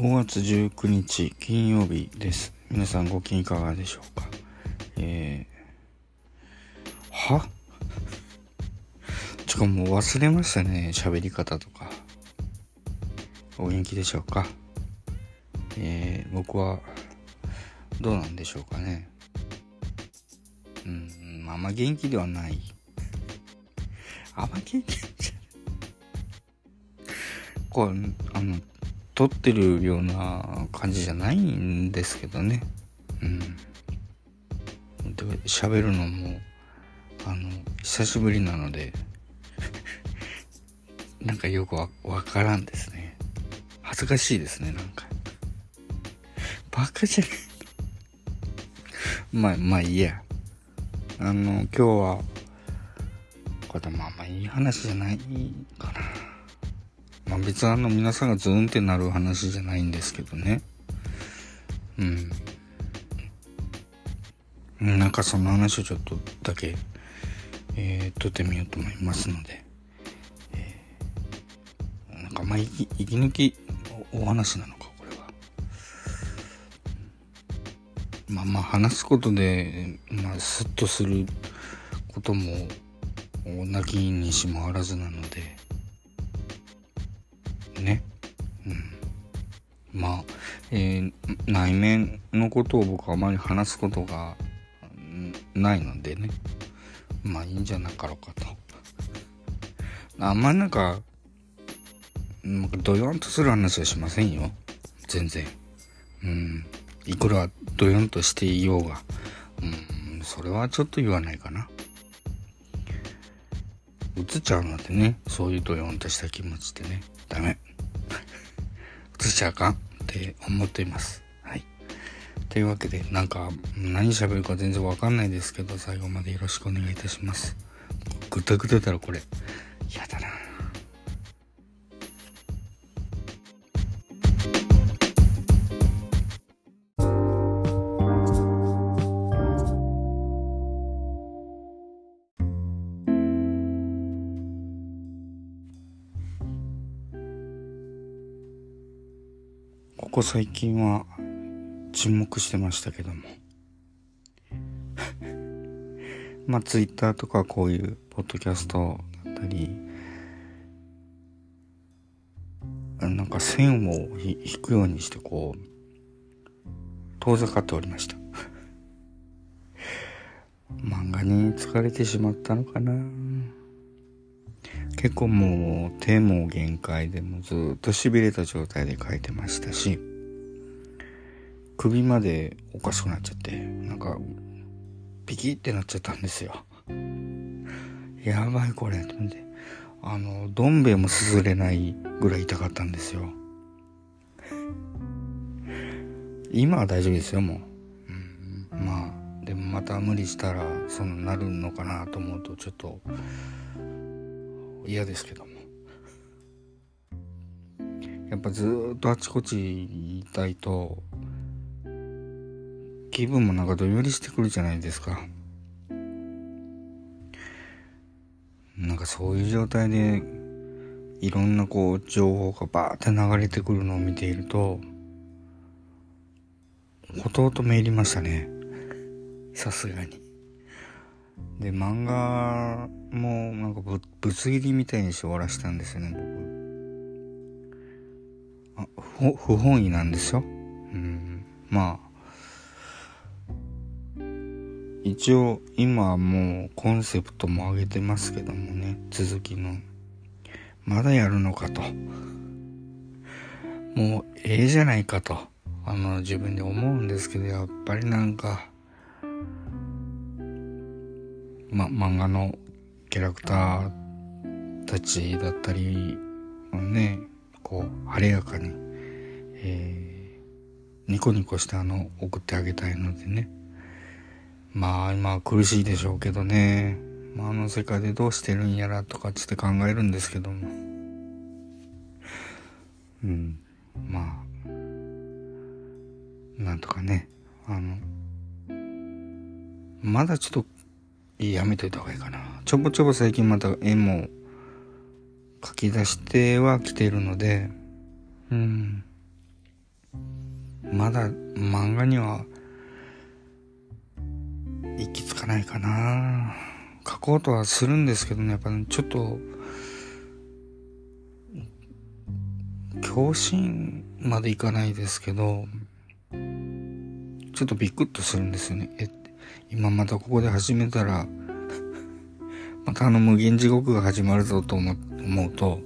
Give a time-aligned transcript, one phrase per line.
[0.00, 2.54] 5月19日金曜日です。
[2.70, 4.26] 皆さんご機嫌いかがでしょうか？
[4.96, 7.46] えー、は？
[9.44, 10.92] ちょ、かもう忘れましたね。
[10.94, 11.90] 喋り方とか。
[13.58, 14.46] お元気でしょうか？
[15.76, 16.80] えー、僕は、
[18.00, 19.06] どうなんでしょうかね。
[20.86, 22.58] うん、あんま元気ではない。
[24.34, 25.08] あんま元気じゃ
[27.68, 27.94] こう、
[28.32, 28.56] あの、
[29.20, 32.62] 撮ってるような感じじゃないんですけどね。
[33.20, 33.38] うん。
[35.14, 36.40] で喋るのも、
[37.26, 37.50] あの、
[37.82, 38.94] 久しぶりなので、
[41.20, 43.18] なんかよくわわからんですね。
[43.82, 45.06] 恥ずかしいですね、なんか。
[46.70, 47.30] バカじゃね
[49.34, 50.22] えまあ、まあいいや。
[51.18, 52.24] あの、今日は、
[53.68, 55.18] これまあまあいい話じゃない
[55.78, 55.89] かな。
[57.44, 60.62] 別にあの皆さんがズーンってなる話じゃないんですけどね。
[61.98, 62.30] うん。
[64.98, 66.76] なんかその話をちょっとだけ、
[67.76, 69.64] えー、撮ってみようと思いますので。
[70.54, 73.54] えー、なんかまあ息抜き
[74.12, 75.26] おお話なのか、これは。
[78.28, 81.26] まあまあ話すことで、まあスッとする
[82.08, 82.68] ことも、
[83.44, 85.59] なきにしもあらずなので、
[90.70, 91.12] えー
[91.46, 94.36] 内面のことを僕はあまり話すことが
[95.54, 96.30] ないのでね。
[97.22, 98.46] まあいいんじゃなかろうかと。
[100.18, 101.00] あんまりなんか、
[102.42, 104.50] なんかドヨンとする話はしませんよ。
[105.08, 105.46] 全然。
[106.22, 106.66] うん。
[107.06, 109.02] いくらドヨンとしていようが。
[109.62, 109.66] う
[110.18, 111.68] ん、それはちょっと言わないかな。
[114.16, 117.58] 映っちゃうのでね、そういうドヨンとした気持ちってね、ダメ。
[119.22, 119.78] 映っちゃあかん
[120.10, 121.22] って思っています。
[121.42, 121.62] はい。
[122.48, 127.56] というわけで、なんか、何喋るか全然わかんないですけど、最後までよろしくお願いいたします。
[128.28, 129.20] ぐたぐただろ、これ。
[129.94, 130.39] やだな。
[150.00, 151.04] ここ最近は
[151.92, 153.16] 沈黙してましたけども。
[156.48, 159.68] まあツイッターとかこういうポッドキャストだったり
[162.98, 165.58] なんか線を引くようにしてこう
[167.20, 168.16] 遠ざかっておりました。
[170.82, 172.94] 漫画に疲れてしまったのかな。
[175.00, 179.98] 結構もう手も限界でもずっと痺れた状態で書いてましたし
[181.78, 184.18] 首までおかしくなっちゃってなんか
[185.24, 186.66] ピキってなっちゃったんですよ。
[188.22, 189.42] やばいこれと思って。
[190.02, 193.30] あのどん兵衛もすすれないぐらい痛かったんですよ。
[196.52, 203.00] 今は大丈夫ですよもう、うん、まあでもまた無理したらそのなるのかなと思うとちょっと
[204.90, 205.50] 嫌ですけども。
[208.28, 211.02] やっぱずっとあちこち痛いと
[213.10, 215.20] 気分もなんかどんよりしてくるじゃないですか。
[218.76, 220.22] なんかそういう状態で
[221.20, 224.80] いろんなこう情報がバーって流れてくるのを見ていると
[227.22, 228.48] ほとほとめいりましたね。
[229.54, 230.29] さすがに。
[231.58, 236.10] で漫画もなんかぶぶつ切りみたいにして終わらしたんですよね
[238.76, 238.84] 僕。
[238.84, 241.44] あ不不本意なんですようん。
[241.68, 242.10] まあ。
[245.02, 249.76] 一応今はもうコンセプトも上げてますけどもね続きの。
[250.84, 251.82] まだやるのかと。
[253.94, 255.38] もうええじゃないかと
[255.84, 258.69] あの自分で思うんですけどやっぱりなんか
[261.70, 262.58] ま、漫画の
[263.10, 266.18] キャラクターたちだったり、
[266.72, 267.20] ね、
[267.62, 268.70] こう、晴れやかに、
[269.54, 273.48] えー、ニコニコしてあの、送ってあげたいのでね。
[274.72, 276.98] まあ、今は苦しいでしょうけどね。
[277.36, 280.68] まあ、あの世界でどうしてるんやらとかつって考えるんですけども。
[283.22, 283.58] うん。
[284.08, 284.68] まあ、
[286.60, 287.28] なんとかね、
[287.68, 287.96] あの、
[290.02, 290.66] まだちょっと
[291.40, 292.38] やめといた方がいいかな。
[292.64, 294.28] ちょぼちょぼ最近また絵も
[295.64, 297.70] 書き出してはきているので、
[298.50, 299.04] うん。
[300.92, 302.44] まだ漫画には
[304.98, 306.54] 行き着かないかな
[307.08, 309.38] 書こうとはするんですけどねやっぱちょっと
[313.00, 315.64] 強心までいかないですけど
[316.32, 319.08] ちょっとビクッとするんですよねえ
[319.70, 321.26] 今またここで始めたら
[322.84, 325.80] またあの無限地獄が始まるぞと思うと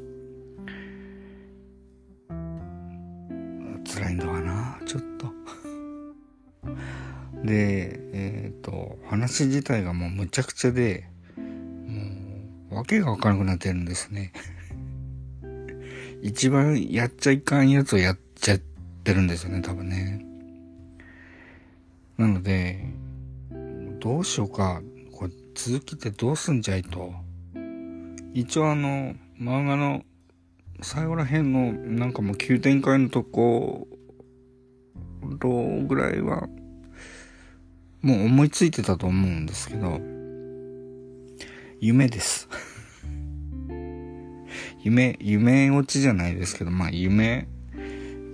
[3.94, 5.32] 辛いんだわなちょっと。
[7.44, 11.04] でえっ、ー、と話自体がもうむちゃくちゃで
[11.36, 14.32] もう訳がわからなくなってるんですね。
[16.22, 18.58] 一番やっちゃいかんやつをやっちゃっ
[19.04, 20.24] てるんですよね多分ね。
[22.16, 22.84] なので
[24.04, 24.82] どうしようか。
[25.12, 27.14] これ続きってどうすんじゃいと。
[28.34, 30.02] 一応あの漫画の
[30.82, 33.88] 最後ら辺のなんかもう急展開のとこ
[35.22, 36.48] ろぐらいは
[38.02, 39.98] もう思いついてたと思うんですけど。
[41.80, 42.46] 夢です。
[44.84, 47.48] 夢夢落ちじゃないですけどまあ夢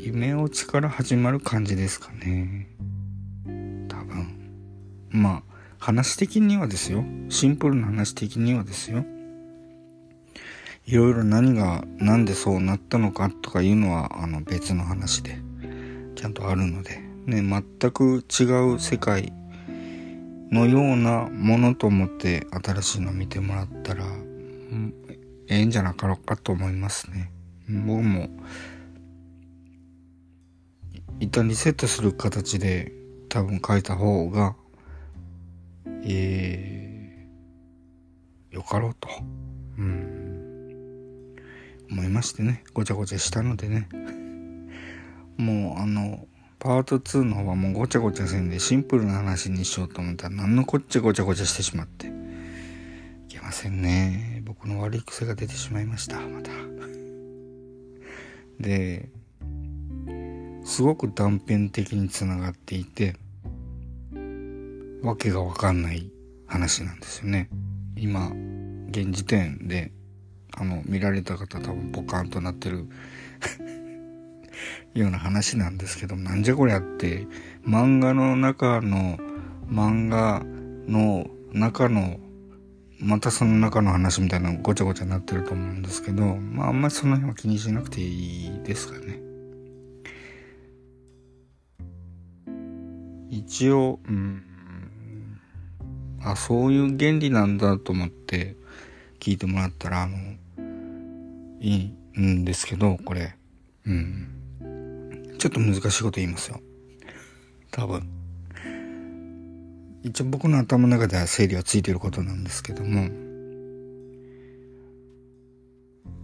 [0.01, 2.67] 夢落ちから始まる感じですかね。
[5.81, 7.05] 話的にはですよ。
[7.31, 9.05] シンプルな話的にはですよ。
[10.87, 15.39] いろいろ何が何でそうなったのかとかいうのはあの別の話で
[16.17, 18.45] ちゃんとあるので、ね、全く違
[18.75, 19.33] う世界
[20.51, 24.95] のようなものと思って新しいの見てもらったら、うん、
[25.49, 27.31] ええんじゃなかろうかと思いますね。
[27.69, 28.29] 僕も
[31.21, 32.93] 一旦リセットする形で
[33.29, 34.57] 多分書いた方が、
[36.05, 39.09] えー、よかろうと。
[39.79, 41.37] うん。
[41.91, 43.89] 思いましてねごちゃごちゃしたのでね。
[45.37, 46.27] もうあの
[46.59, 52.09] パート2の方はもうごちゃごちゃせんでシンプルな話にしようと思ったら何のこっちゃごちゃごちゃしてしまって。
[52.09, 52.11] い
[53.29, 54.43] けませんね。
[54.45, 56.21] 僕の悪い癖が出てしまいました。
[56.21, 56.51] また。
[58.61, 59.09] で
[60.65, 63.17] すごく断片的につながっていて
[65.03, 66.11] わけがわかんない
[66.47, 67.49] 話なんですよね
[67.97, 68.33] 今
[68.91, 69.93] 現時点で
[70.57, 72.87] あの、見られた方多分ポカンとなってる
[74.95, 77.27] ような話なんですけど、なんじゃこりゃって、
[77.65, 79.19] 漫画の中の、
[79.69, 80.45] 漫画
[80.87, 82.19] の中の、
[82.99, 89.23] またその中の話みたいなごちゃごちゃになってると思うんですけど、まああんまりその辺は気にしなくていいですかね。
[93.31, 94.43] 一応、うん、
[96.23, 98.57] あ、そういう原理なんだと思って
[99.19, 100.17] 聞いてもらったら、あの、
[101.61, 103.35] いいんですけど、これ。
[103.87, 104.29] うん。
[105.39, 106.61] ちょっと難しいこと言いますよ。
[107.71, 108.09] 多分。
[110.03, 113.09] 一応僕の頭の中では整理はついてることなんですけども、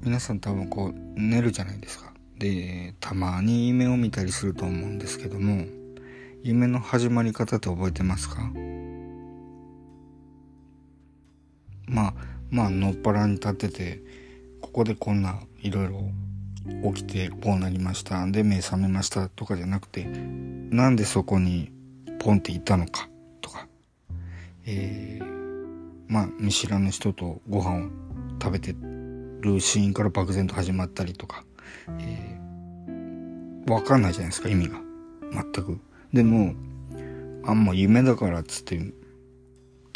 [0.02, 2.12] 皆さん多分こう寝るじゃないですか。
[2.38, 5.64] で、たまに夢を見たりすると思うんですけども、
[6.42, 8.50] 夢の始まり方って覚えてますか？
[11.86, 12.14] まあ、
[12.50, 14.02] まあ、のっぱらに立ってて、
[14.60, 16.10] ここでこんないろいろ
[16.92, 21.70] 起きてこうなりましたで目覚めましたとかじゃなくてなんでそこに
[22.18, 23.08] ポンっていたのか
[23.40, 23.68] とか。
[24.68, 27.88] えー、まあ見知らぬ人とご飯を
[28.42, 28.74] 食べて
[29.40, 31.44] るシーンから漠然と始まったりとか、
[32.00, 34.80] えー、わかんないじゃないですか意味が。
[35.32, 35.78] 全く。
[36.12, 36.54] でも
[37.44, 38.92] あんま夢だからっつって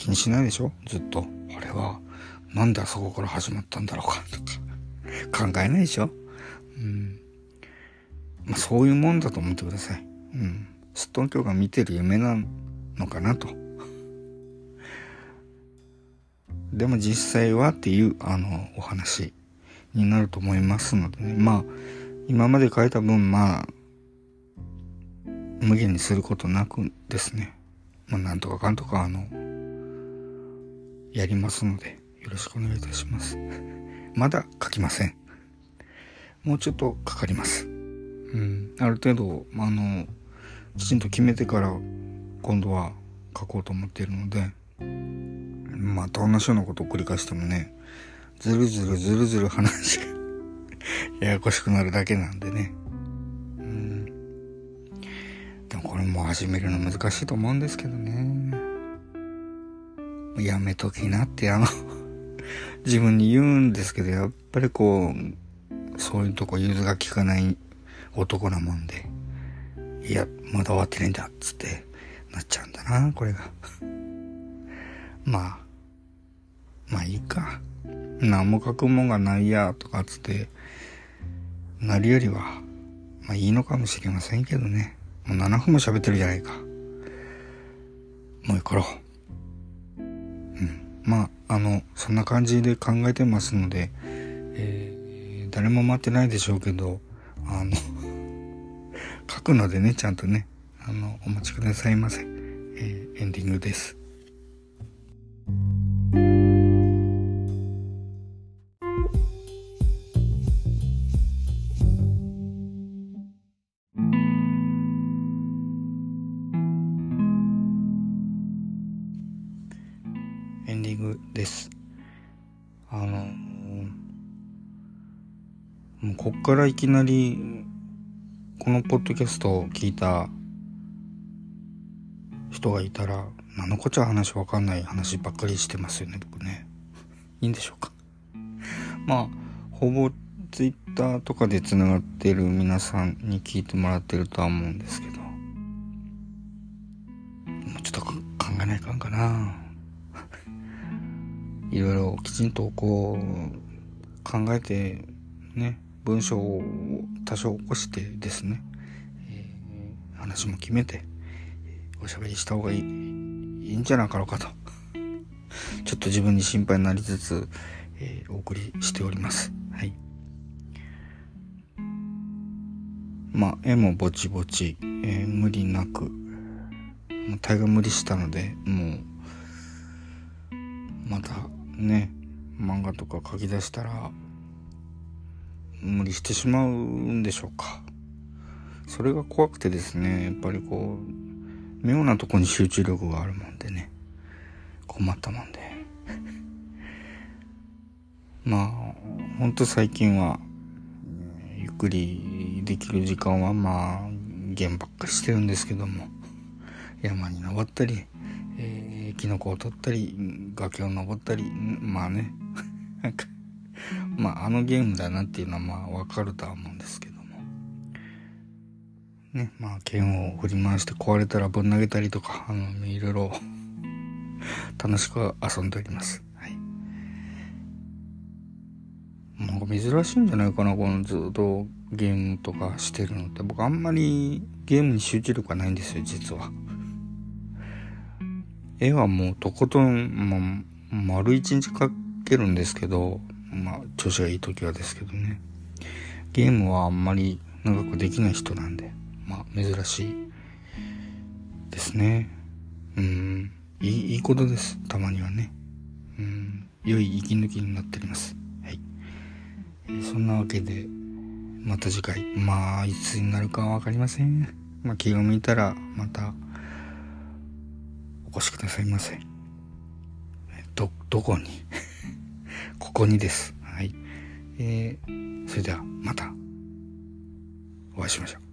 [0.00, 0.72] 気にしないでしょ？
[0.86, 2.00] ずっとあれは
[2.54, 4.22] なんであそこから始まったんだろうか？
[5.30, 6.08] とか、考えないでしょ？
[6.78, 7.20] うん。
[8.46, 10.00] まあ、そういうもんだと思ってください。
[10.00, 10.66] うん。
[10.94, 12.34] すっとんきょうが見てる夢な
[12.96, 13.48] のかなと。
[16.72, 19.34] でも実際はっていう、あの、お話
[19.92, 21.34] になると思いますのでね。
[21.36, 21.64] まあ、
[22.26, 23.66] 今まで書いた分、まあ、
[25.60, 27.54] 無限にすることなくですね。
[28.06, 29.26] まあ、なんとかかんとか、あの、
[31.12, 31.98] やりますので。
[32.22, 33.38] よろしくお願いいたします。
[34.14, 35.14] まだ書きません。
[36.44, 37.66] もうちょっとかかります。
[37.66, 38.74] うん。
[38.78, 40.06] ある程度、あの、
[40.76, 41.74] きちんと決めてから
[42.42, 42.92] 今度は
[43.36, 44.50] 書こうと思っているので、
[45.76, 47.74] また同じようなことを繰り返してもね、
[48.38, 50.04] ずるずるずるずる話が
[51.26, 52.72] ややこしくなるだけなんでね。
[53.58, 54.04] うん。
[55.68, 58.49] でもこれもう始めるの難しいと思うんですけどね。
[60.40, 61.66] やめときなってあの
[62.84, 67.56] 自分に言うんですけど、やっぱりこう、そういうとこ融通が利かない
[68.14, 69.06] 男なもんで、
[70.02, 71.84] いや、まだ終わってないんだ、っつって
[72.32, 73.50] なっちゃうんだな、これが。
[75.24, 75.58] まあ、
[76.88, 77.60] まあいいか。
[78.20, 80.48] 何も書くもんがないや、とかっつって、
[81.80, 82.60] なるよりは、
[83.22, 84.96] まあいいのかもしれませんけどね。
[85.26, 86.52] もう7分も喋ってるじゃないか。
[88.44, 88.84] もういいからう。
[91.02, 97.00] まあ、あの、そんな感じで考えてますので、えー、誰も待ってないでしょうけど、
[97.46, 97.76] あの
[99.28, 100.46] 書くのでね、ちゃんとね、
[100.80, 102.22] あの、お待ちくださいませ。
[102.22, 103.99] えー、エンディングです。
[126.50, 127.64] からいきなり
[128.58, 130.28] このポッドキャストを聞いた
[132.50, 133.24] 人がいたら
[133.56, 136.66] 何のこっちゃ話わかんない話ばっかりしてますよね僕ね。
[137.40, 137.92] いいんでしょうか？
[139.06, 139.28] まあ
[139.70, 140.10] ほぼ
[140.50, 145.28] ツイッターとかでつながってる皆さんに聞いてもらってるとは思うんですけども
[147.78, 148.12] うちょっと考
[148.60, 149.54] えないかんかな。
[151.70, 155.04] いろいろきちんとこう考えて
[155.54, 156.62] ね文章を
[157.24, 158.62] 多少起こしてですね、
[159.30, 161.04] えー、話も決めて、
[162.02, 162.84] おしゃべりした方がいい、いい
[163.76, 164.46] んじゃなかろうかと。
[165.84, 167.48] ちょっと自分に心配になりつつ、
[167.98, 169.52] えー、お送りしております。
[169.72, 169.92] はい。
[173.32, 176.08] まあ、絵もぼちぼち、えー、無理なく、も
[177.36, 179.00] う大概無理したので、もう、
[181.08, 181.34] また
[181.76, 182.10] ね、
[182.58, 184.10] 漫画とか書き出したら、
[185.80, 187.82] 無理してしまうんでしょうか。
[188.86, 193.90] それが怖くてですね、やっぱりこう、妙なとこに集中力があるもんでね、
[194.86, 195.58] 困ったもんで。
[198.44, 198.94] まあ、
[199.38, 200.38] ほんと最近は、
[201.56, 204.10] ゆっくりできる時間はまあ、
[204.54, 206.08] ゲームばっかりしてるんですけども、
[207.00, 208.04] 山に登ったり、
[208.58, 210.14] えー、キノコを取ったり、
[210.54, 212.32] 崖を登ったり、まあね、
[213.02, 213.26] なんか、
[214.20, 217.20] まあ、あのゲームだなっていうのはまあわかるとは思うんですけども。
[219.32, 223.32] ね、まあ、剣を振り回して壊れたらぶん投げたりとか、あの、いろいろ
[224.82, 226.22] 楽しく遊んでおります。
[226.34, 226.56] はい。
[229.38, 233.42] なんか珍しいんじゃないかな、このずっとゲームとかしてるのって。
[233.42, 236.52] 僕あんまりゲームに集中力がないんですよ、実は。
[238.80, 241.90] 絵はもうとことん、まあ、丸一日描
[242.26, 245.40] けるんですけど、まあ、調子がいい時はですけどね。
[246.32, 248.92] ゲームはあんまり長くできない人なんで、
[249.26, 250.14] まあ、珍しい
[251.70, 252.28] ですね。
[252.96, 254.78] うん、いい、いいことです。
[254.88, 255.52] たまにはね。
[256.18, 258.36] うん、良い息抜きになっております。
[258.62, 258.80] はい。
[260.02, 260.86] そんなわけで、
[261.62, 262.24] また次回。
[262.36, 264.54] まあ、いつになるかはわかりません。
[264.82, 266.34] まあ、気が向いたら、また、
[268.32, 269.18] お越しくださいませ。
[270.74, 271.44] ど、どこに？
[272.90, 273.54] ここにです。
[273.62, 273.94] はい。
[274.58, 276.34] えー、それではまた
[277.96, 278.49] お会いしましょう。